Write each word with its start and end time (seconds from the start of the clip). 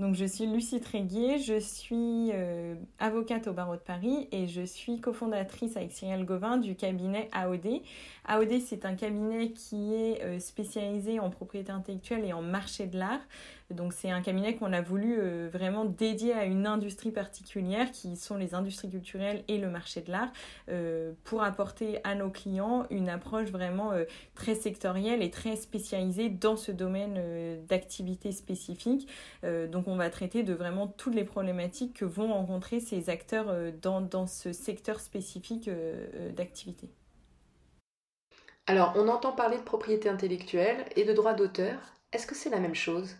Donc 0.00 0.14
je 0.14 0.24
suis 0.24 0.46
Lucie 0.46 0.80
Tréguier, 0.80 1.38
je 1.38 1.60
suis 1.60 2.30
euh, 2.32 2.74
avocate 2.98 3.48
au 3.48 3.52
barreau 3.52 3.74
de 3.74 3.82
Paris 3.82 4.28
et 4.32 4.46
je 4.46 4.62
suis 4.62 4.98
cofondatrice 4.98 5.76
avec 5.76 5.92
Cyril 5.92 6.24
Gauvin 6.24 6.56
du 6.56 6.74
cabinet 6.74 7.28
AOD. 7.32 7.82
AOD 8.24 8.60
c'est 8.66 8.86
un 8.86 8.94
cabinet 8.94 9.50
qui 9.50 9.92
est 9.92 10.22
euh, 10.22 10.38
spécialisé 10.38 11.20
en 11.20 11.28
propriété 11.28 11.70
intellectuelle 11.70 12.24
et 12.24 12.32
en 12.32 12.40
marché 12.40 12.86
de 12.86 12.98
l'art. 12.98 13.20
Donc 13.70 13.92
c'est 13.92 14.10
un 14.10 14.20
cabinet 14.20 14.56
qu'on 14.56 14.72
a 14.72 14.80
voulu 14.80 15.16
euh, 15.18 15.48
vraiment 15.52 15.84
dédier 15.84 16.32
à 16.32 16.44
une 16.44 16.66
industrie 16.66 17.10
particulière 17.10 17.90
qui 17.92 18.16
sont 18.16 18.36
les 18.36 18.54
industries 18.54 18.90
culturelles 18.90 19.44
et 19.48 19.58
le 19.58 19.70
marché 19.70 20.00
de 20.00 20.10
l'art 20.10 20.32
pour 21.24 21.42
apporter 21.42 21.98
à 22.04 22.14
nos 22.14 22.30
clients 22.30 22.86
une 22.90 23.08
approche 23.08 23.50
vraiment 23.50 23.92
très 24.34 24.54
sectorielle 24.54 25.22
et 25.22 25.30
très 25.30 25.56
spécialisée 25.56 26.28
dans 26.28 26.56
ce 26.56 26.70
domaine 26.72 27.20
d'activité 27.66 28.32
spécifique. 28.32 29.08
donc 29.42 29.88
on 29.88 29.96
va 29.96 30.10
traiter 30.10 30.42
de 30.42 30.52
vraiment 30.54 30.86
toutes 30.86 31.14
les 31.14 31.24
problématiques 31.24 31.94
que 31.94 32.04
vont 32.04 32.32
rencontrer 32.32 32.80
ces 32.80 33.10
acteurs 33.10 33.46
euh, 33.48 33.70
dans, 33.82 34.00
dans 34.00 34.26
ce 34.26 34.52
secteur 34.52 35.00
spécifique 35.00 35.68
euh, 35.68 36.06
euh, 36.14 36.32
d'activité. 36.32 36.88
Alors, 38.66 38.92
on 38.96 39.08
entend 39.08 39.32
parler 39.32 39.56
de 39.56 39.62
propriété 39.62 40.08
intellectuelle 40.08 40.84
et 40.96 41.04
de 41.04 41.12
droit 41.12 41.34
d'auteur. 41.34 41.78
Est-ce 42.12 42.26
que 42.26 42.34
c'est 42.34 42.50
la 42.50 42.60
même 42.60 42.74
chose? 42.74 43.16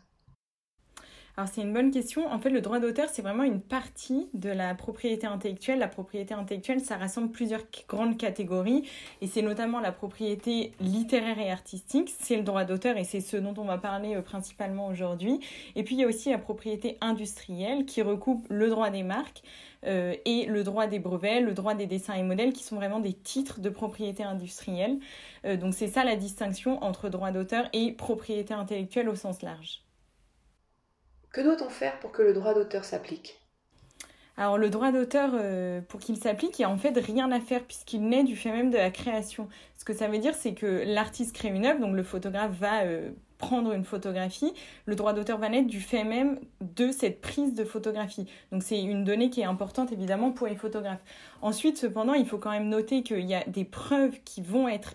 Alors 1.40 1.50
c'est 1.50 1.62
une 1.62 1.72
bonne 1.72 1.90
question. 1.90 2.30
En 2.30 2.38
fait, 2.38 2.50
le 2.50 2.60
droit 2.60 2.80
d'auteur, 2.80 3.08
c'est 3.10 3.22
vraiment 3.22 3.44
une 3.44 3.62
partie 3.62 4.28
de 4.34 4.50
la 4.50 4.74
propriété 4.74 5.26
intellectuelle. 5.26 5.78
La 5.78 5.88
propriété 5.88 6.34
intellectuelle, 6.34 6.80
ça 6.80 6.98
rassemble 6.98 7.30
plusieurs 7.30 7.62
grandes 7.88 8.18
catégories 8.18 8.86
et 9.22 9.26
c'est 9.26 9.40
notamment 9.40 9.80
la 9.80 9.90
propriété 9.90 10.72
littéraire 10.80 11.38
et 11.38 11.50
artistique, 11.50 12.12
c'est 12.20 12.36
le 12.36 12.42
droit 12.42 12.64
d'auteur 12.64 12.98
et 12.98 13.04
c'est 13.04 13.22
ce 13.22 13.38
dont 13.38 13.54
on 13.56 13.64
va 13.64 13.78
parler 13.78 14.16
euh, 14.16 14.20
principalement 14.20 14.88
aujourd'hui. 14.88 15.40
Et 15.76 15.82
puis 15.82 15.94
il 15.94 16.02
y 16.02 16.04
a 16.04 16.08
aussi 16.08 16.28
la 16.28 16.36
propriété 16.36 16.98
industrielle 17.00 17.86
qui 17.86 18.02
recoupe 18.02 18.46
le 18.50 18.68
droit 18.68 18.90
des 18.90 19.02
marques, 19.02 19.42
euh, 19.86 20.14
et 20.26 20.44
le 20.44 20.62
droit 20.62 20.86
des 20.88 20.98
brevets, 20.98 21.40
le 21.40 21.54
droit 21.54 21.72
des 21.72 21.86
dessins 21.86 22.12
et 22.12 22.22
modèles, 22.22 22.52
qui 22.52 22.64
sont 22.64 22.76
vraiment 22.76 23.00
des 23.00 23.14
titres 23.14 23.60
de 23.60 23.70
propriété 23.70 24.22
industrielle. 24.24 24.98
Euh, 25.46 25.56
donc 25.56 25.72
c'est 25.72 25.88
ça 25.88 26.04
la 26.04 26.16
distinction 26.16 26.84
entre 26.84 27.08
droit 27.08 27.30
d'auteur 27.30 27.66
et 27.72 27.92
propriété 27.92 28.52
intellectuelle 28.52 29.08
au 29.08 29.14
sens 29.14 29.40
large. 29.40 29.80
Que 31.32 31.40
doit-on 31.40 31.68
faire 31.68 31.98
pour 32.00 32.10
que 32.10 32.22
le 32.22 32.32
droit 32.32 32.54
d'auteur 32.54 32.84
s'applique? 32.84 33.40
Alors 34.36 34.58
le 34.58 34.70
droit 34.70 34.90
d'auteur, 34.90 35.30
euh, 35.34 35.80
pour 35.82 36.00
qu'il 36.00 36.16
s'applique, 36.16 36.58
il 36.58 36.62
n'y 36.62 36.66
a 36.66 36.70
en 36.70 36.78
fait 36.78 36.96
rien 36.98 37.30
à 37.30 37.40
faire 37.40 37.62
puisqu'il 37.62 38.08
naît 38.08 38.24
du 38.24 38.36
fait 38.36 38.50
même 38.50 38.70
de 38.70 38.78
la 38.78 38.90
création. 38.90 39.48
Ce 39.76 39.84
que 39.84 39.92
ça 39.92 40.08
veut 40.08 40.18
dire, 40.18 40.34
c'est 40.34 40.54
que 40.54 40.82
l'artiste 40.86 41.34
crée 41.34 41.48
une 41.48 41.66
œuvre, 41.66 41.78
donc 41.78 41.94
le 41.94 42.02
photographe 42.02 42.52
va 42.52 42.84
euh, 42.84 43.10
prendre 43.38 43.72
une 43.72 43.84
photographie, 43.84 44.52
le 44.86 44.94
droit 44.96 45.12
d'auteur 45.12 45.38
va 45.38 45.48
naître 45.48 45.68
du 45.68 45.80
fait 45.80 46.04
même 46.04 46.38
de 46.60 46.90
cette 46.90 47.20
prise 47.20 47.54
de 47.54 47.64
photographie. 47.64 48.26
Donc 48.50 48.62
c'est 48.62 48.80
une 48.80 49.04
donnée 49.04 49.30
qui 49.30 49.40
est 49.40 49.44
importante 49.44 49.92
évidemment 49.92 50.30
pour 50.30 50.46
les 50.46 50.56
photographes. 50.56 51.02
Ensuite, 51.42 51.78
cependant, 51.78 52.14
il 52.14 52.26
faut 52.26 52.38
quand 52.38 52.50
même 52.50 52.68
noter 52.68 53.02
qu'il 53.02 53.26
y 53.26 53.34
a 53.34 53.44
des 53.44 53.64
preuves 53.64 54.18
qui 54.24 54.42
vont 54.42 54.68
être 54.68 54.94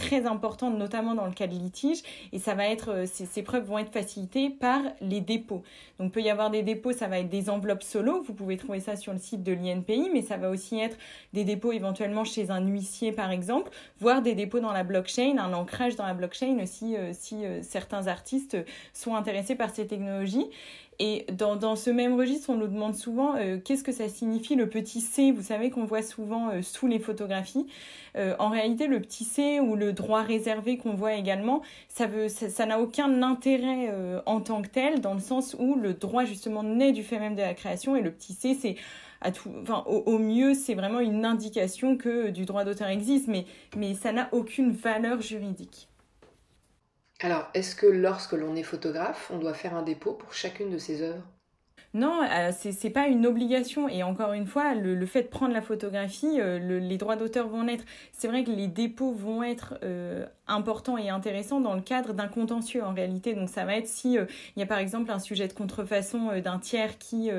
très 0.00 0.26
importante, 0.26 0.76
notamment 0.78 1.14
dans 1.14 1.26
le 1.26 1.32
cas 1.32 1.46
de 1.46 1.54
litige, 1.54 2.02
et 2.32 2.38
ça 2.38 2.54
va 2.54 2.66
être, 2.66 2.90
euh, 2.90 3.06
ces, 3.06 3.42
preuves 3.42 3.64
vont 3.64 3.78
être 3.78 3.92
facilitées 3.92 4.50
par 4.50 4.80
les 5.00 5.20
dépôts. 5.20 5.62
Donc, 5.98 6.12
peut 6.12 6.22
y 6.22 6.30
avoir 6.30 6.50
des 6.50 6.62
dépôts, 6.62 6.92
ça 6.92 7.06
va 7.06 7.18
être 7.18 7.28
des 7.28 7.50
enveloppes 7.50 7.82
solo, 7.82 8.22
vous 8.22 8.32
pouvez 8.32 8.56
trouver 8.56 8.80
ça 8.80 8.96
sur 8.96 9.12
le 9.12 9.18
site 9.18 9.42
de 9.42 9.52
l'INPI, 9.52 10.10
mais 10.12 10.22
ça 10.22 10.36
va 10.36 10.50
aussi 10.50 10.78
être 10.78 10.96
des 11.32 11.44
dépôts 11.44 11.72
éventuellement 11.72 12.24
chez 12.24 12.50
un 12.50 12.66
huissier, 12.66 13.12
par 13.12 13.30
exemple, 13.30 13.70
voire 14.00 14.22
des 14.22 14.34
dépôts 14.34 14.60
dans 14.60 14.72
la 14.72 14.84
blockchain, 14.84 15.36
un 15.38 15.52
ancrage 15.52 15.96
dans 15.96 16.06
la 16.06 16.14
blockchain 16.14 16.58
aussi, 16.62 16.96
euh, 16.96 17.12
si 17.12 17.44
euh, 17.44 17.62
certains 17.62 18.06
artistes 18.06 18.56
sont 18.94 19.14
intéressés 19.14 19.54
par 19.54 19.70
ces 19.70 19.86
technologies. 19.86 20.48
Et 21.02 21.24
dans, 21.32 21.56
dans, 21.56 21.76
ce 21.76 21.88
même 21.88 22.14
registre, 22.14 22.50
on 22.50 22.56
nous 22.56 22.66
demande 22.66 22.94
souvent 22.94 23.34
euh, 23.34 23.56
qu'est-ce 23.58 23.82
que 23.82 23.90
ça 23.90 24.06
signifie 24.10 24.54
le 24.54 24.68
petit 24.68 25.00
c, 25.00 25.32
vous 25.32 25.42
savez 25.42 25.70
qu'on 25.70 25.86
voit 25.86 26.02
souvent 26.02 26.50
euh, 26.50 26.60
sous 26.60 26.86
les 26.86 26.98
photographies. 26.98 27.66
Euh, 28.16 28.36
en 28.38 28.50
réalité, 28.50 28.86
le 28.86 29.00
petit 29.00 29.24
c 29.24 29.60
ou 29.60 29.76
le 29.76 29.94
droit 29.94 30.20
réservé 30.20 30.76
qu'on 30.76 30.92
voit 30.92 31.14
également, 31.14 31.62
ça 31.88 32.06
n'a 32.06 32.28
ça, 32.28 32.78
aucun 32.78 33.22
intérêt 33.22 33.90
en 34.26 34.42
tant 34.42 34.60
que 34.60 34.68
tel, 34.68 35.00
dans 35.00 35.14
le 35.14 35.20
sens 35.20 35.56
où 35.58 35.74
le 35.74 35.94
droit 35.94 36.26
justement 36.26 36.62
naît 36.62 36.92
du 36.92 37.02
fait 37.02 37.18
même 37.18 37.34
de 37.34 37.40
la 37.40 37.54
création 37.54 37.96
et 37.96 38.02
le 38.02 38.10
petit 38.10 38.34
c, 38.34 38.54
c'est 38.60 38.76
à 39.22 39.32
tout, 39.32 39.50
enfin, 39.62 39.84
au, 39.86 40.02
au 40.04 40.18
mieux, 40.18 40.52
c'est 40.52 40.74
vraiment 40.74 41.00
une 41.00 41.24
indication 41.24 41.96
que 41.96 42.28
du 42.28 42.44
droit 42.44 42.64
d'auteur 42.64 42.88
existe, 42.88 43.26
mais, 43.26 43.46
mais 43.74 43.94
ça 43.94 44.12
n'a 44.12 44.28
aucune 44.32 44.70
valeur 44.72 45.22
juridique. 45.22 45.89
Alors, 47.20 47.48
est-ce 47.54 47.76
que 47.76 47.86
lorsque 47.86 48.32
l'on 48.32 48.56
est 48.56 48.62
photographe, 48.62 49.30
on 49.30 49.38
doit 49.38 49.54
faire 49.54 49.74
un 49.74 49.82
dépôt 49.82 50.12
pour 50.12 50.34
chacune 50.34 50.70
de 50.70 50.76
ses 50.78 51.00
œuvres? 51.02 51.24
Non, 51.92 52.22
euh, 52.22 52.52
ce 52.52 52.70
c'est 52.70 52.90
pas 52.90 53.08
une 53.08 53.26
obligation. 53.26 53.88
Et 53.88 54.02
encore 54.04 54.32
une 54.32 54.46
fois, 54.46 54.74
le, 54.74 55.04
fait 55.06 55.22
de 55.22 55.28
prendre 55.28 55.52
la 55.52 55.60
photographie, 55.60 56.40
euh, 56.40 56.78
les 56.78 56.98
droits 56.98 57.16
d'auteur 57.16 57.48
vont 57.48 57.64
naître. 57.64 57.84
C'est 58.12 58.28
vrai 58.28 58.44
que 58.44 58.50
les 58.50 58.68
dépôts 58.68 59.12
vont 59.12 59.42
être 59.42 59.74
euh, 59.82 60.24
importants 60.46 60.96
et 60.98 61.08
intéressants 61.08 61.60
dans 61.60 61.74
le 61.74 61.80
cadre 61.80 62.12
d'un 62.12 62.28
contentieux 62.28 62.84
en 62.84 62.94
réalité. 62.94 63.34
Donc 63.34 63.48
ça 63.48 63.64
va 63.64 63.76
être 63.76 63.88
si 63.88 64.14
il 64.14 64.60
y 64.60 64.62
a 64.62 64.66
par 64.66 64.78
exemple 64.78 65.10
un 65.10 65.18
sujet 65.18 65.48
de 65.48 65.52
contrefaçon 65.52 66.40
d'un 66.40 66.58
tiers 66.58 66.98
qui 66.98 67.30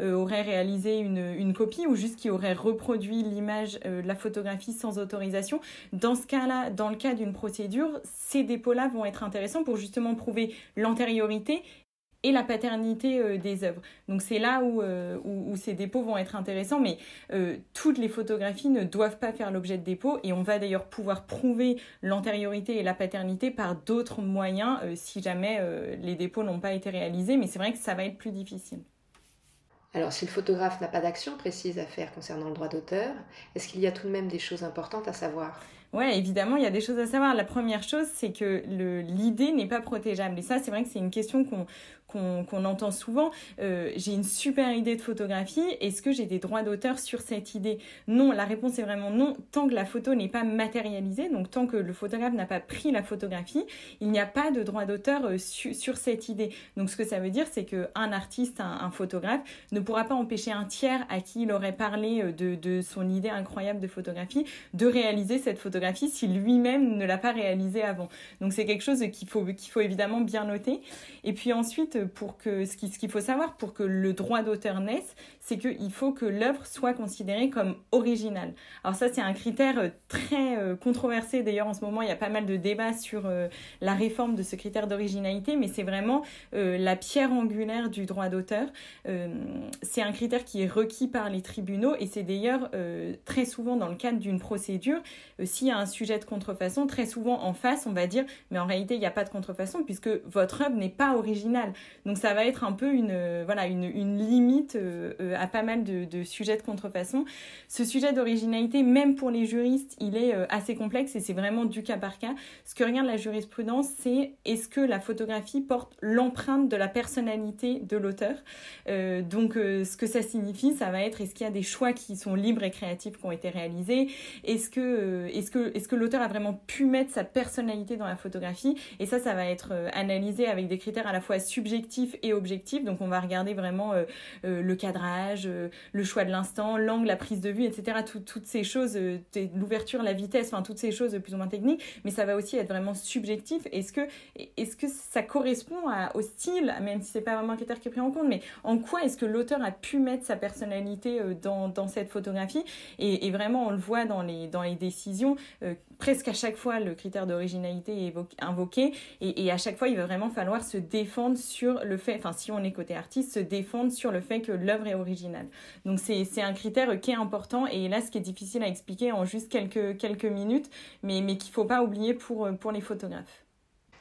aurait 0.00 0.42
réalisé 0.42 0.98
une, 0.98 1.34
une, 1.38 1.52
copie 1.52 1.86
ou 1.86 1.94
juste 1.94 2.16
qui 2.16 2.30
aurait 2.30 2.52
reproduit 2.52 3.22
l'image, 3.22 3.78
la 3.84 4.14
photographie 4.14 4.72
sans 4.72 4.98
autorisation. 4.98 5.60
Dans 5.92 6.14
ce 6.14 6.26
cas-là, 6.26 6.70
dans 6.70 6.90
le 6.90 6.96
cas 6.96 7.14
d'une 7.14 7.32
procédure, 7.32 8.00
ces 8.04 8.42
dépôts-là 8.42 8.88
vont 8.88 9.04
être 9.04 9.22
intéressants 9.22 9.64
pour 9.64 9.76
justement 9.76 10.14
prouver 10.14 10.54
l'antériorité 10.76 11.62
et 12.26 12.32
la 12.32 12.42
paternité 12.42 13.20
euh, 13.20 13.38
des 13.38 13.62
œuvres. 13.62 13.80
Donc 14.08 14.20
c'est 14.20 14.40
là 14.40 14.60
où, 14.60 14.82
euh, 14.82 15.16
où, 15.24 15.54
ces 15.56 15.74
dépôts 15.74 16.02
vont 16.02 16.16
être 16.16 16.34
intéressants, 16.34 16.80
mais 16.80 16.98
euh, 17.32 17.56
toutes 17.72 17.98
les 17.98 18.08
photographies 18.08 18.68
ne 18.68 18.82
doivent 18.82 19.18
pas 19.18 19.32
faire 19.32 19.52
l'objet 19.52 19.78
de 19.78 19.84
dépôts 19.84 20.18
et 20.24 20.32
on 20.32 20.42
va 20.42 20.58
d'ailleurs 20.58 20.86
pouvoir 20.86 21.26
prouver 21.26 21.80
l'antériorité 22.02 22.78
et 22.78 22.82
la 22.82 22.94
paternité 22.94 23.52
par 23.52 23.76
d'autres 23.76 24.22
moyens 24.22 24.80
si 24.96 25.22
jamais 25.22 25.60
les 26.02 26.16
dépôts 26.16 26.42
n'ont 26.42 26.60
pas 26.60 26.72
été 26.72 26.90
réalisés, 26.90 27.36
mais 27.36 27.46
c'est 27.46 27.58
vrai 27.58 27.72
que 27.72 27.78
ça 27.78 27.94
va 27.94 28.04
être 28.04 28.18
plus 28.18 28.32
difficile. 28.32 28.80
Alors, 29.94 30.12
si 30.12 30.26
le 30.26 30.30
photographe 30.30 30.80
n'a 30.80 30.88
pas 30.88 31.00
d'action 31.00 31.36
précise 31.36 31.78
à 31.78 31.86
faire 31.86 32.12
concernant 32.12 32.48
le 32.48 32.54
droit 32.54 32.68
d'auteur, 32.68 33.14
est-ce 33.54 33.68
qu'il 33.68 33.80
y 33.80 33.86
a 33.86 33.92
tout 33.92 34.06
de 34.06 34.12
même 34.12 34.28
des 34.28 34.38
choses 34.38 34.62
importantes 34.62 35.08
à 35.08 35.12
savoir? 35.12 35.60
Ouais, 35.92 36.18
évidemment, 36.18 36.56
il 36.56 36.62
y 36.62 36.66
a 36.66 36.70
des 36.70 36.82
choses 36.82 36.98
à 36.98 37.06
savoir. 37.06 37.34
La 37.34 37.44
première 37.44 37.82
chose, 37.82 38.06
c'est 38.12 38.32
que 38.32 38.62
l'idée 38.66 39.52
n'est 39.52 39.68
pas 39.68 39.80
protégeable. 39.80 40.38
Et 40.38 40.42
ça, 40.42 40.58
c'est 40.58 40.70
vrai 40.70 40.82
que 40.82 40.88
c'est 40.90 40.98
une 40.98 41.10
question 41.10 41.44
qu'on 41.44 41.66
qu'on 42.06 42.64
entend 42.64 42.90
souvent. 42.90 43.30
Euh, 43.60 43.90
j'ai 43.96 44.12
une 44.12 44.24
super 44.24 44.72
idée 44.72 44.96
de 44.96 45.00
photographie, 45.00 45.64
est-ce 45.80 46.02
que 46.02 46.12
j'ai 46.12 46.26
des 46.26 46.38
droits 46.38 46.62
d'auteur 46.62 46.98
sur 46.98 47.20
cette 47.20 47.54
idée? 47.54 47.78
Non, 48.06 48.32
la 48.32 48.44
réponse 48.44 48.78
est 48.78 48.82
vraiment 48.82 49.10
non, 49.10 49.36
tant 49.50 49.68
que 49.68 49.74
la 49.74 49.84
photo 49.84 50.14
n'est 50.14 50.28
pas 50.28 50.44
matérialisée, 50.44 51.28
donc 51.28 51.50
tant 51.50 51.66
que 51.66 51.76
le 51.76 51.92
photographe 51.92 52.34
n'a 52.34 52.46
pas 52.46 52.60
pris 52.60 52.92
la 52.92 53.02
photographie, 53.02 53.64
il 54.00 54.10
n'y 54.10 54.20
a 54.20 54.26
pas 54.26 54.50
de 54.50 54.62
droit 54.62 54.84
d'auteur 54.84 55.24
euh, 55.26 55.38
sur 55.38 55.96
cette 55.96 56.28
idée. 56.28 56.50
Donc 56.76 56.90
ce 56.90 56.96
que 56.96 57.04
ça 57.04 57.18
veut 57.18 57.30
dire, 57.30 57.46
c'est 57.50 57.64
qu'un 57.64 58.12
artiste, 58.12 58.60
un, 58.60 58.90
photographe, 58.90 59.40
ne 59.72 59.80
pourra 59.80 60.04
pas 60.04 60.14
empêcher 60.14 60.52
un 60.52 60.64
tiers 60.64 61.04
à 61.08 61.20
qui 61.20 61.42
il 61.42 61.52
aurait 61.52 61.76
parlé 61.76 62.22
euh, 62.22 62.56
de, 62.56 62.80
son 62.80 63.08
idée 63.10 63.28
incroyable 63.28 63.80
de 63.80 63.88
photographie 63.88 64.44
de 64.74 64.86
réaliser 64.86 65.38
cette 65.38 65.58
photographie 65.58 66.08
si 66.08 66.28
lui-même 66.28 66.96
ne 66.96 67.04
l'a 67.04 67.18
pas 67.18 67.32
réalisée 67.32 67.82
avant. 67.82 68.08
Donc 68.40 68.52
c'est 68.52 68.64
quelque 68.64 68.82
chose 68.82 69.02
qu'il 69.12 69.28
faut, 69.28 69.44
qu'il 69.44 69.70
faut 69.70 69.80
évidemment 69.80 70.20
bien 70.20 70.44
noter. 70.44 70.80
Et 71.24 71.32
puis 71.32 71.52
ensuite, 71.52 71.95
pour 72.04 72.36
que 72.36 72.64
ce 72.64 72.76
qu'il 72.76 73.10
faut 73.10 73.20
savoir 73.20 73.56
pour 73.56 73.74
que 73.74 73.82
le 73.82 74.12
droit 74.12 74.42
d'auteur 74.42 74.80
naisse, 74.80 75.14
c'est 75.40 75.58
qu'il 75.58 75.92
faut 75.92 76.12
que 76.12 76.24
l'œuvre 76.24 76.66
soit 76.66 76.92
considérée 76.92 77.50
comme 77.50 77.76
originale. 77.92 78.52
Alors 78.82 78.96
ça, 78.96 79.08
c'est 79.12 79.20
un 79.20 79.32
critère 79.32 79.78
euh, 79.78 79.88
très 80.08 80.58
euh, 80.58 80.74
controversé. 80.74 81.42
D'ailleurs, 81.42 81.68
en 81.68 81.74
ce 81.74 81.84
moment, 81.84 82.02
il 82.02 82.08
y 82.08 82.12
a 82.12 82.16
pas 82.16 82.28
mal 82.28 82.46
de 82.46 82.56
débats 82.56 82.92
sur 82.92 83.26
euh, 83.26 83.48
la 83.80 83.94
réforme 83.94 84.34
de 84.34 84.42
ce 84.42 84.56
critère 84.56 84.88
d'originalité, 84.88 85.56
mais 85.56 85.68
c'est 85.68 85.82
vraiment 85.82 86.22
la 86.52 86.96
pierre 86.96 87.32
angulaire 87.32 87.90
du 87.90 88.06
droit 88.06 88.28
d'auteur. 88.28 88.68
c'est 89.82 90.02
un 90.02 90.12
critère 90.12 90.44
qui 90.44 90.62
est 90.62 90.66
requis 90.66 91.08
par 91.08 91.28
les 91.28 91.42
tribunaux 91.42 91.94
et 91.98 92.06
c'est 92.06 92.22
d'ailleurs 92.22 92.70
très 93.24 93.44
souvent 93.44 93.76
dans 93.76 93.88
le 93.88 93.94
cadre 93.94 94.18
d'une 94.18 94.38
procédure, 94.38 95.00
s'il 95.44 95.68
y 95.68 95.70
a 95.70 95.78
un 95.78 95.86
sujet 95.86 96.18
de 96.18 96.24
contrefaçon, 96.24 96.86
très 96.86 97.06
souvent 97.06 97.42
en 97.42 97.52
face, 97.52 97.86
on 97.86 97.92
va 97.92 98.06
dire, 98.06 98.24
mais 98.50 98.58
en 98.58 98.66
réalité, 98.66 98.94
il 98.94 99.00
n'y 99.00 99.06
a 99.06 99.10
pas 99.10 99.24
de 99.24 99.30
contrefaçon 99.30 99.82
puisque 99.84 100.08
votre 100.24 100.62
œuvre 100.62 100.76
n'est 100.76 100.88
pas 100.88 101.16
originale. 101.16 101.72
Donc 102.04 102.18
ça 102.18 102.34
va 102.34 102.44
être 102.46 102.64
un 102.64 102.72
peu 102.72 102.92
une, 102.92 103.42
voilà, 103.44 103.66
une, 103.66 103.84
une 103.84 104.18
limite 104.18 104.78
à 105.36 105.46
pas 105.46 105.62
mal 105.62 105.84
de, 105.84 106.22
sujets 106.24 106.56
de 106.56 106.62
contrefaçon. 106.62 107.24
Ce 107.68 107.84
sujet 107.84 108.12
d'originalité, 108.12 108.82
même 108.82 109.16
pour 109.16 109.30
les 109.30 109.46
juristes, 109.46 109.96
il 110.00 110.16
est 110.16 110.34
euh, 110.34 110.46
assez 110.48 110.74
complexe 110.74 111.16
et 111.16 111.20
c'est 111.20 111.32
vraiment 111.32 111.64
du 111.64 111.82
cas 111.82 111.96
par 111.96 112.18
cas. 112.18 112.34
Ce 112.64 112.74
que 112.74 112.84
regarde 112.84 113.06
la 113.06 113.16
jurisprudence, 113.16 113.88
c'est 113.98 114.32
est-ce 114.44 114.68
que 114.68 114.80
la 114.80 115.00
photographie 115.00 115.60
porte 115.60 115.96
l'empreinte 116.00 116.68
de 116.68 116.76
la 116.76 116.88
personnalité 116.88 117.80
de 117.80 117.96
l'auteur? 117.96 118.36
Euh, 118.88 119.22
donc 119.22 119.56
euh, 119.56 119.84
ce 119.84 119.96
que 119.96 120.06
ça 120.06 120.22
signifie, 120.22 120.74
ça 120.74 120.90
va 120.90 121.02
être 121.02 121.20
est-ce 121.20 121.34
qu'il 121.34 121.44
y 121.44 121.48
a 121.48 121.52
des 121.52 121.62
choix 121.62 121.92
qui 121.92 122.16
sont 122.16 122.34
libres 122.34 122.62
et 122.62 122.70
créatifs 122.70 123.18
qui 123.18 123.26
ont 123.26 123.32
été 123.32 123.48
réalisés? 123.48 124.08
Est-ce 124.44 124.70
que, 124.70 125.26
est-ce 125.32 125.50
que, 125.50 125.76
est-ce 125.76 125.88
que 125.88 125.96
l'auteur 125.96 126.22
a 126.22 126.28
vraiment 126.28 126.54
pu 126.66 126.84
mettre 126.84 127.12
sa 127.12 127.24
personnalité 127.24 127.96
dans 127.96 128.06
la 128.06 128.16
photographie? 128.16 128.76
Et 129.00 129.06
ça, 129.06 129.18
ça 129.18 129.34
va 129.34 129.46
être 129.46 129.72
analysé 129.92 130.46
avec 130.46 130.68
des 130.68 130.78
critères 130.78 131.06
à 131.06 131.12
la 131.12 131.20
fois 131.20 131.38
subjectifs 131.38 131.75
subjectif 131.76 132.16
et 132.22 132.32
objectif. 132.32 132.84
Donc 132.84 133.00
on 133.00 133.08
va 133.08 133.20
regarder 133.20 133.54
vraiment 133.54 133.92
le 134.42 134.74
cadrage, 134.74 135.48
le 135.92 136.04
choix 136.04 136.24
de 136.24 136.30
l'instant, 136.30 136.78
l'angle, 136.78 137.06
la 137.06 137.16
prise 137.16 137.40
de 137.40 137.50
vue, 137.50 137.64
etc. 137.64 137.98
toutes 138.04 138.46
ces 138.46 138.64
choses, 138.64 138.98
l'ouverture, 139.54 140.02
la 140.02 140.12
vitesse, 140.12 140.52
enfin 140.52 140.62
toutes 140.62 140.78
ces 140.78 140.92
choses 140.92 141.18
plus 141.22 141.34
ou 141.34 141.36
moins 141.36 141.48
techniques. 141.48 141.82
Mais 142.04 142.10
ça 142.10 142.24
va 142.24 142.36
aussi 142.36 142.56
être 142.56 142.68
vraiment 142.68 142.94
subjectif. 142.94 143.66
Est-ce 143.72 143.92
que, 143.92 144.00
est 144.36 144.76
que 144.76 144.86
ça 144.88 145.22
correspond 145.22 145.76
au 146.14 146.22
style, 146.22 146.74
même 146.82 147.00
si 147.02 147.10
c'est 147.10 147.20
pas 147.20 147.36
vraiment 147.36 147.52
un 147.52 147.56
critère 147.56 147.80
qui 147.80 147.88
est 147.88 147.90
pris 147.90 148.00
en 148.00 148.10
compte, 148.10 148.28
mais 148.28 148.40
en 148.64 148.78
quoi 148.78 149.04
est-ce 149.04 149.16
que 149.16 149.26
l'auteur 149.26 149.62
a 149.62 149.70
pu 149.70 149.98
mettre 149.98 150.24
sa 150.24 150.36
personnalité 150.36 151.20
dans, 151.42 151.88
cette 151.88 152.10
photographie? 152.10 152.64
Et, 152.98 153.30
vraiment, 153.30 153.66
on 153.66 153.70
le 153.70 153.76
voit 153.76 154.04
dans 154.04 154.22
les, 154.22 154.48
décisions, 154.78 155.36
euh, 155.62 155.74
presque 155.98 156.28
à 156.28 156.32
chaque 156.32 156.56
fois, 156.56 156.80
le 156.80 156.94
critère 156.94 157.26
d'originalité 157.26 158.06
est 158.06 158.14
invoqué. 158.42 158.92
Et, 159.20 159.50
à 159.50 159.56
chaque 159.56 159.76
fois, 159.76 159.88
il 159.88 159.96
va 159.96 160.06
vraiment 160.06 160.30
falloir 160.30 160.62
se 160.62 160.76
défendre 160.76 161.36
sur 161.36 161.65
le 161.84 161.96
fait, 161.96 162.16
enfin, 162.16 162.32
si 162.32 162.50
on 162.52 162.62
est 162.62 162.72
côté 162.72 162.94
artiste, 162.94 163.32
se 163.32 163.40
défendre 163.40 163.92
sur 163.92 164.12
le 164.12 164.20
fait 164.20 164.40
que 164.40 164.52
l'œuvre 164.52 164.86
est 164.86 164.94
originale. 164.94 165.46
Donc, 165.84 165.98
c'est 165.98 166.42
un 166.42 166.52
critère 166.52 167.00
qui 167.00 167.10
est 167.10 167.16
important 167.16 167.66
et 167.66 167.88
là, 167.88 168.00
ce 168.00 168.10
qui 168.10 168.18
est 168.18 168.22
difficile 168.22 168.62
à 168.62 168.68
expliquer 168.68 169.12
en 169.12 169.24
juste 169.24 169.50
quelques, 169.50 169.96
quelques 169.98 170.24
minutes, 170.24 170.70
mais, 171.02 171.20
mais 171.20 171.36
qu'il 171.36 171.50
ne 171.50 171.54
faut 171.54 171.64
pas 171.64 171.82
oublier 171.82 172.14
pour, 172.14 172.48
pour 172.58 172.72
les 172.72 172.80
photographes. 172.80 173.45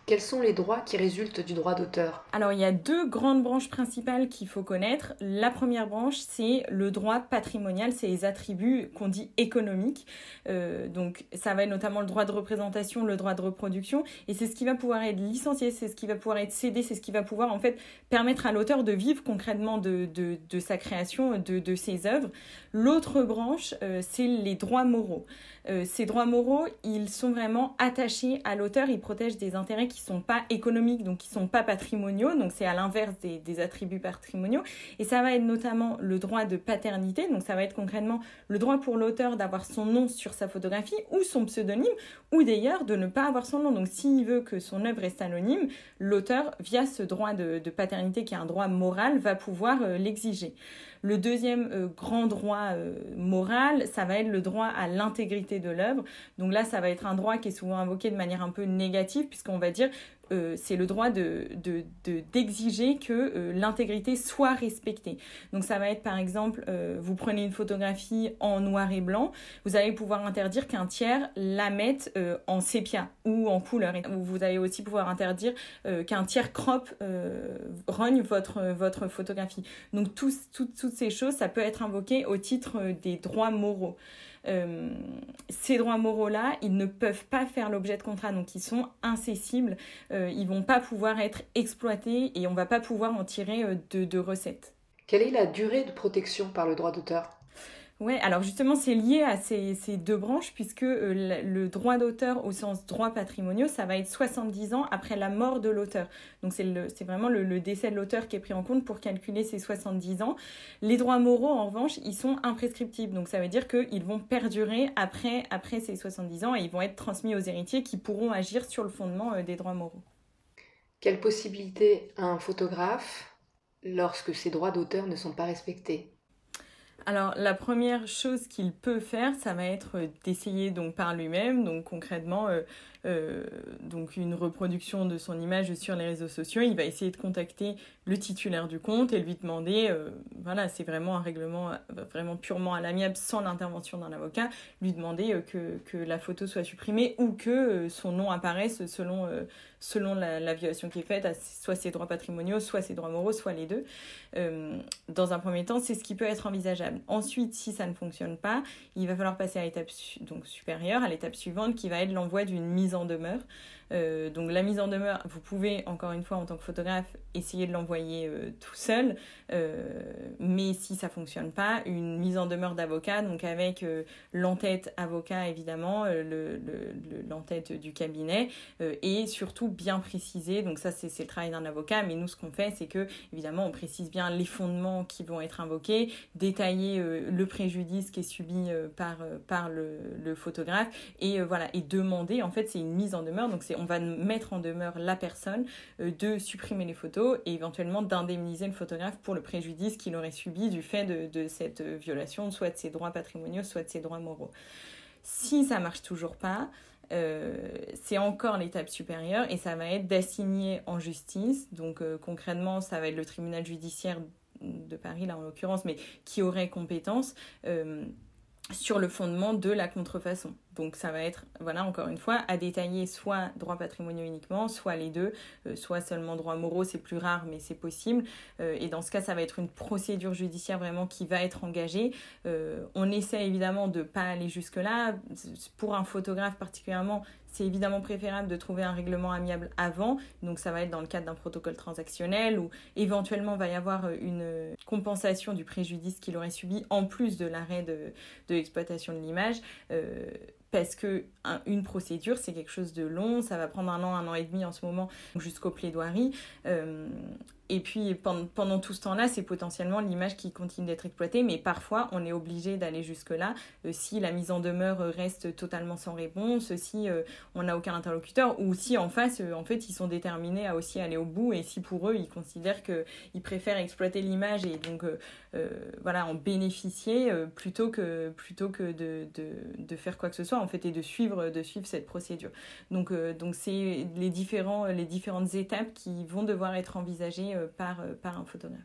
Quels 0.07 0.21
sont 0.21 0.39
les 0.39 0.53
droits 0.53 0.81
qui 0.81 0.97
résultent 0.97 1.43
du 1.43 1.53
droit 1.53 1.73
d'auteur? 1.73 2.23
Alors 2.31 2.53
il 2.53 2.59
y 2.59 2.63
a 2.63 2.71
deux 2.71 3.07
grandes 3.07 3.41
branches 3.41 3.69
principales 3.69 4.29
qu'il 4.29 4.47
faut 4.47 4.61
connaître. 4.61 5.13
La 5.19 5.49
première 5.49 5.87
branche, 5.87 6.17
c'est 6.17 6.63
le 6.69 6.91
droit 6.91 7.21
patrimonial, 7.21 7.91
c'est 7.91 8.05
les 8.05 8.23
attributs 8.23 8.91
qu'on 8.93 9.07
dit 9.07 9.31
économiques. 9.37 10.05
Euh, 10.47 10.87
donc 10.87 11.25
ça 11.33 11.55
va 11.55 11.63
être 11.63 11.71
notamment 11.71 12.01
le 12.01 12.05
droit 12.05 12.25
de 12.25 12.31
représentation, 12.31 13.03
le 13.03 13.17
droit 13.17 13.33
de 13.33 13.41
reproduction, 13.41 14.03
et 14.27 14.35
c'est 14.35 14.45
ce 14.45 14.53
qui 14.53 14.63
va 14.63 14.75
pouvoir 14.75 15.01
être 15.01 15.19
licencié, 15.19 15.71
c'est 15.71 15.87
ce 15.87 15.95
qui 15.95 16.05
va 16.05 16.13
pouvoir 16.13 16.37
être 16.37 16.51
cédé, 16.51 16.83
c'est 16.83 16.93
ce 16.93 17.01
qui 17.01 17.11
va 17.11 17.23
pouvoir 17.23 17.51
en 17.51 17.57
fait 17.57 17.79
permettre 18.11 18.45
à 18.45 18.51
l'auteur 18.51 18.83
de 18.83 18.91
vivre 18.91 19.23
concrètement 19.23 19.79
de, 19.79 20.05
de, 20.05 20.59
sa 20.59 20.77
création, 20.77 21.39
de, 21.39 21.57
de, 21.57 21.75
ses 21.75 22.05
œuvres. 22.05 22.29
L'autre 22.73 23.23
branche, 23.23 23.73
euh, 23.81 24.01
c'est 24.07 24.27
les 24.27 24.53
droits 24.53 24.83
moraux. 24.83 25.25
Euh, 25.67 25.83
ces 25.83 26.05
droits 26.05 26.27
moraux, 26.27 26.67
ils 26.83 27.09
sont 27.09 27.31
vraiment 27.31 27.75
attachés 27.79 28.39
à 28.43 28.55
l'auteur, 28.55 28.87
ils 28.89 28.99
protègent 28.99 29.37
des 29.37 29.55
intérêts 29.55 29.87
qui 29.87 29.94
sont 30.01 30.21
pas 30.21 30.43
économiques, 30.49 31.03
donc 31.03 31.19
qui 31.19 31.29
sont 31.29 31.47
pas 31.47 31.63
patrimoniaux, 31.63 32.35
donc 32.35 32.51
c'est 32.53 32.65
à 32.65 32.73
l'inverse 32.73 33.13
des, 33.21 33.59
attributs 33.59 33.99
patrimoniaux. 33.99 34.63
Et 34.99 35.03
ça 35.03 35.21
va 35.21 35.33
être 35.33 35.43
notamment 35.43 35.97
le 35.99 36.19
droit 36.19 36.45
de 36.45 36.57
paternité, 36.57 37.29
donc 37.29 37.43
ça 37.43 37.55
va 37.55 37.63
être 37.63 37.75
concrètement 37.75 38.19
le 38.47 38.59
droit 38.59 38.79
pour 38.79 38.97
l'auteur 38.97 39.37
d'avoir 39.37 39.65
son 39.65 39.85
nom 39.85 40.07
sur 40.07 40.33
sa 40.33 40.47
photographie 40.47 40.95
ou 41.11 41.21
son 41.23 41.45
pseudonyme, 41.45 41.85
ou 42.33 42.43
d'ailleurs 42.43 42.83
de 42.83 42.95
ne 42.95 43.07
pas 43.07 43.27
avoir 43.27 43.45
son 43.45 43.59
nom. 43.59 43.71
Donc 43.71 43.87
s'il 43.87 44.25
veut 44.25 44.41
que 44.41 44.59
son 44.59 44.85
œuvre 44.85 45.01
reste 45.01 45.21
anonyme, 45.21 45.69
l'auteur, 45.99 46.51
via 46.59 46.85
ce 46.85 47.03
droit 47.03 47.33
de, 47.33 47.59
de, 47.59 47.69
paternité 47.69 48.25
qui 48.25 48.33
est 48.33 48.37
un 48.37 48.45
droit 48.45 48.67
moral, 48.67 49.19
va 49.19 49.35
pouvoir 49.35 49.79
euh, 49.81 49.97
l'exiger. 49.97 50.53
Le 51.05 51.19
deuxième 51.19 51.69
euh, 51.71 51.85
grand 51.85 52.25
droit 52.25 52.71
euh, 52.71 52.95
moral, 53.15 53.85
ça 53.85 54.05
va 54.05 54.17
être 54.17 54.27
le 54.27 54.41
droit 54.41 54.65
à 54.65 54.87
l'intégrité 54.87 55.59
de 55.59 55.69
l'œuvre. 55.69 56.03
Donc 56.39 56.51
là, 56.51 56.63
ça 56.63 56.81
va 56.81 56.89
être 56.89 57.05
un 57.05 57.13
droit 57.13 57.37
qui 57.37 57.49
est 57.49 57.51
souvent 57.51 57.77
invoqué 57.77 58.09
de 58.09 58.15
manière 58.15 58.41
un 58.41 58.49
peu 58.49 58.63
négative, 58.63 59.27
puisqu'on 59.27 59.59
va 59.59 59.69
dire 59.69 59.91
euh, 60.31 60.55
c'est 60.57 60.75
le 60.75 60.85
droit 60.85 61.09
de, 61.09 61.47
d'exiger 62.31 62.97
que 62.97 63.13
euh, 63.13 63.53
l'intégrité 63.53 64.15
soit 64.15 64.53
respectée. 64.53 65.17
Donc 65.53 65.63
ça 65.63 65.79
va 65.79 65.89
être 65.89 66.03
par 66.03 66.17
exemple, 66.17 66.63
euh, 66.67 66.97
vous 66.99 67.15
prenez 67.15 67.43
une 67.43 67.51
photographie 67.51 68.31
en 68.39 68.59
noir 68.59 68.91
et 68.91 69.01
blanc, 69.01 69.31
vous 69.65 69.75
allez 69.75 69.91
pouvoir 69.91 70.25
interdire 70.25 70.67
qu'un 70.67 70.85
tiers 70.85 71.29
la 71.35 71.69
mette 71.69 72.17
en 72.47 72.59
sépia 72.59 73.09
ou 73.25 73.49
en 73.49 73.59
couleur. 73.59 73.93
vous 74.09 74.43
allez 74.43 74.57
aussi 74.57 74.83
pouvoir 74.83 75.09
interdire 75.09 75.53
qu'un 76.07 76.23
tiers 76.23 76.51
crop 76.53 76.93
rogne 77.87 78.21
votre, 78.21 78.61
votre 78.73 79.07
photographie. 79.07 79.63
Donc 79.93 80.13
toutes 80.15 80.95
ces 80.95 81.09
choses, 81.09 81.35
ça 81.35 81.49
peut 81.49 81.61
être 81.61 81.83
invoqué 81.83 82.25
au 82.25 82.37
titre 82.37 82.81
des 83.01 83.17
droits 83.17 83.51
moraux. 83.51 83.97
Euh, 84.47 84.89
ces 85.49 85.77
droits 85.77 85.97
moraux-là, 85.97 86.57
ils 86.61 86.75
ne 86.75 86.85
peuvent 86.85 87.25
pas 87.25 87.45
faire 87.45 87.69
l'objet 87.69 87.97
de 87.97 88.03
contrat, 88.03 88.31
donc 88.31 88.55
ils 88.55 88.61
sont 88.61 88.87
incessibles, 89.03 89.77
euh, 90.11 90.29
ils 90.29 90.47
vont 90.47 90.63
pas 90.63 90.79
pouvoir 90.79 91.19
être 91.19 91.43
exploités 91.55 92.31
et 92.39 92.47
on 92.47 92.53
va 92.53 92.65
pas 92.65 92.79
pouvoir 92.79 93.13
en 93.13 93.23
tirer 93.23 93.63
euh, 93.63 93.75
de 93.93 94.19
recettes. 94.19 94.73
Quelle 95.07 95.21
est 95.21 95.31
la 95.31 95.45
durée 95.45 95.83
de 95.83 95.91
protection 95.91 96.49
par 96.49 96.65
le 96.65 96.75
droit 96.75 96.91
d'auteur? 96.91 97.29
Ouais, 98.01 98.19
alors 98.19 98.43
justement, 98.43 98.75
c'est 98.75 98.93
lié 98.93 99.21
à 99.21 99.37
ces, 99.37 99.73
ces, 99.73 99.95
deux 99.95 100.17
branches, 100.17 100.53
puisque 100.53 100.83
euh, 100.83 101.41
le 101.41 101.69
droit 101.69 101.97
d'auteur, 101.97 102.43
au 102.45 102.51
sens 102.51 102.85
droit 102.85 103.13
patrimoniaux, 103.13 103.69
ça 103.69 103.85
va 103.85 103.95
être 103.97 104.09
70 104.09 104.73
ans 104.73 104.83
après 104.91 105.15
la 105.15 105.29
mort 105.29 105.61
de 105.61 105.69
l'auteur. 105.69 106.09
Donc 106.43 106.51
c'est 106.51 107.05
vraiment 107.05 107.29
le, 107.29 107.61
décès 107.61 107.91
de 107.91 107.95
l'auteur 107.95 108.27
qui 108.27 108.35
est 108.35 108.41
pris 108.41 108.53
en 108.53 108.63
compte 108.63 108.83
pour 108.83 108.99
calculer 108.99 109.45
ces 109.45 109.59
70 109.59 110.23
ans. 110.23 110.35
Les 110.81 110.97
droits 110.97 111.19
moraux, 111.19 111.47
en 111.47 111.67
revanche, 111.67 111.97
ils 112.03 112.15
sont 112.15 112.35
imprescriptibles. 112.43 113.13
Donc 113.13 113.29
ça 113.29 113.39
veut 113.39 113.47
dire 113.47 113.65
qu'ils 113.65 114.03
vont 114.03 114.19
perdurer 114.19 114.89
après, 114.97 115.45
après 115.49 115.79
ces 115.79 115.95
70 115.95 116.43
ans 116.43 116.53
et 116.53 116.63
ils 116.63 116.69
vont 116.69 116.81
être 116.81 116.97
transmis 116.97 117.33
aux 117.33 117.39
héritiers 117.39 117.81
qui 117.81 117.95
pourront 117.95 118.31
agir 118.31 118.65
sur 118.65 118.83
le 118.83 118.89
fondement 118.89 119.33
euh, 119.35 119.41
des 119.41 119.55
droits 119.55 119.73
moraux. 119.73 120.03
Quelle 120.99 121.21
possibilité 121.21 122.11
a 122.17 122.25
un 122.25 122.39
photographe 122.39 123.37
lorsque 123.83 124.35
ses 124.35 124.49
droits 124.49 124.71
d'auteur 124.71 125.07
ne 125.07 125.15
sont 125.15 125.31
pas 125.31 125.45
respectés? 125.45 126.14
Alors 127.05 127.33
la 127.37 127.53
première 127.53 128.07
chose 128.07 128.47
qu'il 128.47 128.71
peut 128.71 128.99
faire, 128.99 129.33
ça 129.35 129.53
va 129.53 129.65
être 129.65 129.99
d'essayer 130.23 130.71
donc 130.71 130.95
par 130.95 131.15
lui-même, 131.15 131.63
donc 131.63 131.83
concrètement 131.83 132.47
euh, 132.47 132.61
donc 133.81 134.17
une 134.17 134.33
reproduction 134.33 135.05
de 135.05 135.17
son 135.17 135.39
image 135.39 135.73
sur 135.75 135.95
les 135.95 136.05
réseaux 136.05 136.27
sociaux. 136.27 136.61
Il 136.61 136.75
va 136.75 136.83
essayer 136.83 137.11
de 137.11 137.17
contacter 137.17 137.75
le 138.05 138.17
titulaire 138.17 138.67
du 138.67 138.79
compte 138.79 139.13
et 139.13 139.19
lui 139.19 139.35
demander, 139.35 139.87
euh, 139.89 140.09
voilà, 140.43 140.69
c'est 140.69 140.83
vraiment 140.83 141.17
un 141.17 141.21
règlement 141.21 141.71
vraiment 142.11 142.35
purement 142.35 142.73
à 142.73 142.81
l'amiable 142.81 143.15
sans 143.15 143.41
l'intervention 143.41 143.97
d'un 143.97 144.11
avocat, 144.11 144.49
lui 144.81 144.93
demander 144.93 145.41
que, 145.47 145.77
que, 145.85 145.97
la 145.97 146.19
photo 146.19 146.45
soit 146.47 146.63
supprimée 146.63 147.15
ou 147.17 147.31
que 147.31 147.89
son 147.89 148.11
nom 148.11 148.31
apparaisse 148.31 148.85
selon 148.85 149.27
selon 149.85 150.15
la, 150.15 150.53
violation 150.55 150.89
qui 150.89 150.99
est 150.99 151.03
faite, 151.03 151.27
soit 151.61 151.75
ses 151.75 151.91
droits 151.91 152.07
patrimoniaux, 152.07 152.59
soit 152.59 152.81
ses 152.81 152.95
droits 152.95 153.09
moraux, 153.09 153.31
soit 153.31 153.53
les 153.53 153.67
deux. 153.67 153.85
Euh, 154.35 154.79
dans 155.09 155.31
un 155.31 155.37
premier 155.37 155.63
temps, 155.63 155.79
c'est 155.79 155.93
ce 155.93 156.03
qui 156.03 156.15
peut 156.15 156.25
être 156.25 156.47
envisageable. 156.47 157.01
Ensuite, 157.07 157.53
si 157.53 157.71
ça 157.71 157.85
ne 157.85 157.93
fonctionne 157.93 158.35
pas, 158.35 158.63
il 158.95 159.07
va 159.07 159.15
falloir 159.15 159.37
passer 159.37 159.59
à 159.59 159.63
l'étape 159.63 159.91
donc 160.21 160.47
supérieure, 160.47 161.03
à 161.03 161.07
l'étape 161.07 161.35
suivante, 161.35 161.75
qui 161.75 161.87
va 161.87 162.01
être 162.01 162.11
l'envoi 162.11 162.45
d'une 162.45 162.65
mise 162.65 162.94
demeure. 163.03 163.41
Euh, 163.91 164.29
donc 164.29 164.51
la 164.51 164.63
mise 164.63 164.79
en 164.79 164.87
demeure, 164.87 165.21
vous 165.25 165.39
pouvez 165.39 165.83
encore 165.85 166.11
une 166.11 166.23
fois 166.23 166.37
en 166.37 166.45
tant 166.45 166.57
que 166.57 166.63
photographe 166.63 167.15
essayer 167.33 167.67
de 167.67 167.73
l'envoyer 167.73 168.27
euh, 168.27 168.49
tout 168.59 168.73
seul, 168.73 169.15
euh, 169.51 170.01
mais 170.39 170.73
si 170.73 170.95
ça 170.95 171.09
fonctionne 171.09 171.51
pas, 171.51 171.81
une 171.85 172.17
mise 172.17 172.37
en 172.37 172.47
demeure 172.47 172.73
d'avocat, 172.73 173.21
donc 173.21 173.43
avec 173.43 173.85
l'entête 174.33 174.93
avocat 174.97 175.49
évidemment, 175.49 176.05
le, 176.05 176.59
l'entête 177.29 177.71
du 177.73 177.93
cabinet, 177.93 178.49
et 178.79 179.27
surtout 179.27 179.67
bien 179.67 179.99
préciser, 179.99 180.63
donc 180.63 180.79
ça 180.79 180.91
c'est, 180.91 181.19
le 181.19 181.27
travail 181.27 181.51
d'un 181.51 181.65
avocat, 181.65 182.03
mais 182.03 182.15
nous 182.15 182.27
ce 182.27 182.35
qu'on 182.35 182.51
fait 182.51 182.73
c'est 182.75 182.87
que 182.87 183.07
évidemment 183.33 183.67
on 183.67 183.71
précise 183.71 184.09
bien 184.09 184.29
les 184.29 184.45
fondements 184.45 185.03
qui 185.03 185.23
vont 185.23 185.41
être 185.41 185.61
invoqués, 185.61 186.11
détailler 186.35 186.99
le 186.99 187.45
préjudice 187.45 188.11
qui 188.11 188.21
est 188.21 188.23
subi 188.23 188.69
par, 188.95 189.17
par 189.47 189.69
le, 189.69 189.99
le 190.23 190.35
photographe, 190.35 190.87
et 191.19 191.41
voilà, 191.41 191.67
et 191.73 191.81
demander, 191.81 192.41
en 192.41 192.51
fait 192.51 192.69
c'est 192.69 192.79
mise 192.85 193.15
en 193.15 193.23
demeure, 193.23 193.49
donc 193.49 193.63
c'est 193.63 193.75
on 193.75 193.85
va 193.85 193.99
mettre 193.99 194.53
en 194.53 194.59
demeure 194.59 194.97
la 194.97 195.15
personne 195.15 195.65
euh, 195.99 196.11
de 196.11 196.37
supprimer 196.37 196.85
les 196.85 196.93
photos 196.93 197.39
et 197.45 197.53
éventuellement 197.53 198.01
d'indemniser 198.01 198.67
le 198.67 198.73
photographe 198.73 199.17
pour 199.17 199.35
le 199.35 199.41
préjudice 199.41 199.97
qu'il 199.97 200.15
aurait 200.15 200.31
subi 200.31 200.69
du 200.69 200.81
fait 200.81 201.05
de, 201.05 201.47
cette 201.47 201.81
violation, 201.81 202.51
soit 202.51 202.69
de 202.69 202.77
ses 202.77 202.89
droits 202.89 203.11
patrimoniaux, 203.11 203.63
soit 203.63 203.83
de 203.83 203.89
ses 203.89 203.99
droits 203.99 204.19
moraux. 204.19 204.51
Si 205.23 205.65
ça 205.65 205.79
marche 205.79 206.01
toujours 206.01 206.35
pas, 206.35 206.69
euh, 207.11 207.55
c'est 208.01 208.17
encore 208.17 208.57
l'étape 208.57 208.89
supérieure 208.89 209.45
et 209.51 209.57
ça 209.57 209.75
va 209.75 209.87
être 209.87 210.07
d'assigner 210.07 210.81
en 210.85 210.99
justice. 210.99 211.67
Donc 211.71 212.01
euh, 212.01 212.17
concrètement, 212.17 212.81
ça 212.81 212.99
va 212.99 213.07
être 213.07 213.15
le 213.15 213.25
tribunal 213.25 213.65
judiciaire 213.65 214.19
de 214.61 214.95
Paris, 214.95 215.25
là 215.25 215.37
en 215.37 215.41
l'occurrence, 215.41 215.85
mais 215.85 215.97
qui 216.23 216.41
aurait 216.41 216.69
compétence 216.69 217.35
sur 218.71 218.97
le 218.97 219.07
fondement 219.07 219.53
de 219.53 219.69
la 219.69 219.87
contrefaçon. 219.87 220.55
Donc 220.75 220.95
ça 220.95 221.11
va 221.11 221.21
être, 221.21 221.45
voilà, 221.59 221.85
encore 221.85 222.07
une 222.07 222.17
fois, 222.17 222.39
à 222.47 222.57
détailler 222.57 223.05
soit 223.05 223.49
droits 223.55 223.77
patrimoniaux 223.77 224.25
uniquement, 224.25 224.67
soit 224.67 224.95
les 224.95 225.09
deux, 225.09 225.33
euh, 225.67 225.75
soit 225.75 226.01
seulement 226.01 226.35
droits 226.35 226.55
moraux, 226.55 226.83
c'est 226.83 226.97
plus 226.97 227.17
rare, 227.17 227.45
mais 227.49 227.59
c'est 227.59 227.75
possible. 227.75 228.23
Euh, 228.59 228.77
et 228.79 228.87
dans 228.87 229.01
ce 229.01 229.11
cas, 229.11 229.21
ça 229.21 229.33
va 229.33 229.41
être 229.41 229.59
une 229.59 229.69
procédure 229.69 230.33
judiciaire 230.33 230.79
vraiment 230.79 231.07
qui 231.07 231.25
va 231.25 231.43
être 231.43 231.63
engagée. 231.63 232.11
Euh, 232.45 232.85
on 232.93 233.11
essaie 233.11 233.45
évidemment 233.47 233.87
de 233.87 233.99
ne 233.99 234.03
pas 234.03 234.23
aller 234.23 234.49
jusque-là. 234.49 235.15
Pour 235.77 235.95
un 235.95 236.03
photographe 236.03 236.55
particulièrement, 236.55 237.23
c'est 237.47 237.65
évidemment 237.65 238.01
préférable 238.01 238.49
de 238.49 238.55
trouver 238.57 238.83
un 238.83 238.91
règlement 238.91 239.31
amiable 239.31 239.69
avant. 239.77 240.17
Donc 240.43 240.59
ça 240.59 240.73
va 240.73 240.81
être 240.81 240.89
dans 240.89 240.99
le 240.99 241.07
cadre 241.07 241.27
d'un 241.27 241.35
protocole 241.35 241.77
transactionnel 241.77 242.59
où 242.59 242.69
éventuellement 242.97 243.55
va 243.55 243.69
y 243.69 243.73
avoir 243.75 244.09
une 244.09 244.75
compensation 244.85 245.53
du 245.53 245.63
préjudice 245.63 246.19
qu'il 246.19 246.35
aurait 246.35 246.49
subi 246.49 246.83
en 246.89 247.05
plus 247.05 247.37
de 247.37 247.45
l'arrêt 247.45 247.81
de, 247.81 248.11
de 248.49 248.55
l'exploitation 248.55 249.13
de 249.13 249.19
l'image 249.19 249.61
parce 250.71 250.95
que 250.95 251.25
une 251.65 251.83
procédure, 251.83 252.37
c'est 252.37 252.53
quelque 252.53 252.71
chose 252.71 252.93
de 252.93 253.05
long, 253.05 253.41
ça 253.41 253.57
va 253.57 253.67
prendre 253.67 253.91
un 253.91 254.03
an, 254.03 254.15
un 254.15 254.27
an 254.27 254.33
et 254.33 254.43
demi 254.43 254.65
en 254.65 254.71
ce 254.71 254.85
moment 254.85 255.09
jusqu'aux 255.35 255.69
plaidoiries. 255.69 256.31
Euh, 256.65 257.07
et 257.67 257.79
puis 257.79 258.13
pendant, 258.13 258.79
tout 258.79 258.93
ce 258.93 259.01
temps-là, 259.01 259.27
c'est 259.27 259.41
potentiellement 259.41 259.99
l'image 259.99 260.37
qui 260.37 260.51
continue 260.51 260.85
d'être 260.85 261.07
exploitée, 261.07 261.41
mais 261.41 261.57
parfois 261.57 262.09
on 262.11 262.23
est 262.23 262.31
obligé 262.31 262.77
d'aller 262.77 263.01
jusque-là 263.01 263.55
euh, 263.85 263.89
si 263.91 264.19
la 264.19 264.31
mise 264.31 264.51
en 264.51 264.59
demeure 264.59 264.99
reste 264.99 265.55
totalement 265.55 265.97
sans 265.97 266.13
réponse, 266.13 266.75
si 266.75 267.09
euh, 267.09 267.23
on 267.55 267.63
n'a 267.63 267.75
aucun 267.75 267.95
interlocuteur, 267.95 268.59
ou 268.59 268.75
si 268.75 268.97
en 268.97 269.09
face, 269.09 269.41
en 269.55 269.63
fait, 269.63 269.89
ils 269.89 269.93
sont 269.93 270.07
déterminés 270.07 270.67
à 270.67 270.75
aussi 270.75 270.99
aller 270.99 271.17
au 271.17 271.25
bout, 271.25 271.53
et 271.53 271.63
si 271.63 271.79
pour 271.79 272.09
eux, 272.09 272.15
ils 272.15 272.29
considèrent 272.29 272.83
qu'ils 272.83 273.41
préfèrent 273.41 273.77
exploiter 273.77 274.21
l'image 274.21 274.65
et 274.65 274.77
donc 274.77 275.03
voilà, 276.01 276.25
en 276.25 276.35
bénéficier 276.35 277.31
plutôt 277.55 277.89
que, 277.89 278.29
plutôt 278.29 278.69
que 278.69 278.91
de, 278.91 279.27
de, 279.77 279.95
faire 279.95 280.17
quoi 280.17 280.29
que 280.29 280.35
ce 280.35 280.43
soit, 280.43 280.59
en 280.59 280.67
fait, 280.67 280.85
et 280.85 280.91
de 280.91 281.01
suivre, 281.01 281.49
de 281.49 281.63
suivre 281.63 281.85
cette 281.85 282.05
procédure. 282.05 282.51
Donc 282.91 283.11
donc 283.35 283.55
c'est 283.55 284.07
les, 284.15 284.29
différents, 284.29 284.85
les 284.85 285.05
différentes 285.05 285.53
étapes 285.53 285.93
qui 285.93 286.25
vont 286.25 286.43
devoir 286.43 286.75
être 286.75 286.97
envisagées 286.97 287.55
euh, 287.55 287.67
par, 287.77 288.01
euh, 288.01 288.13
par 288.21 288.39
un 288.39 288.45
photographe. 288.45 288.81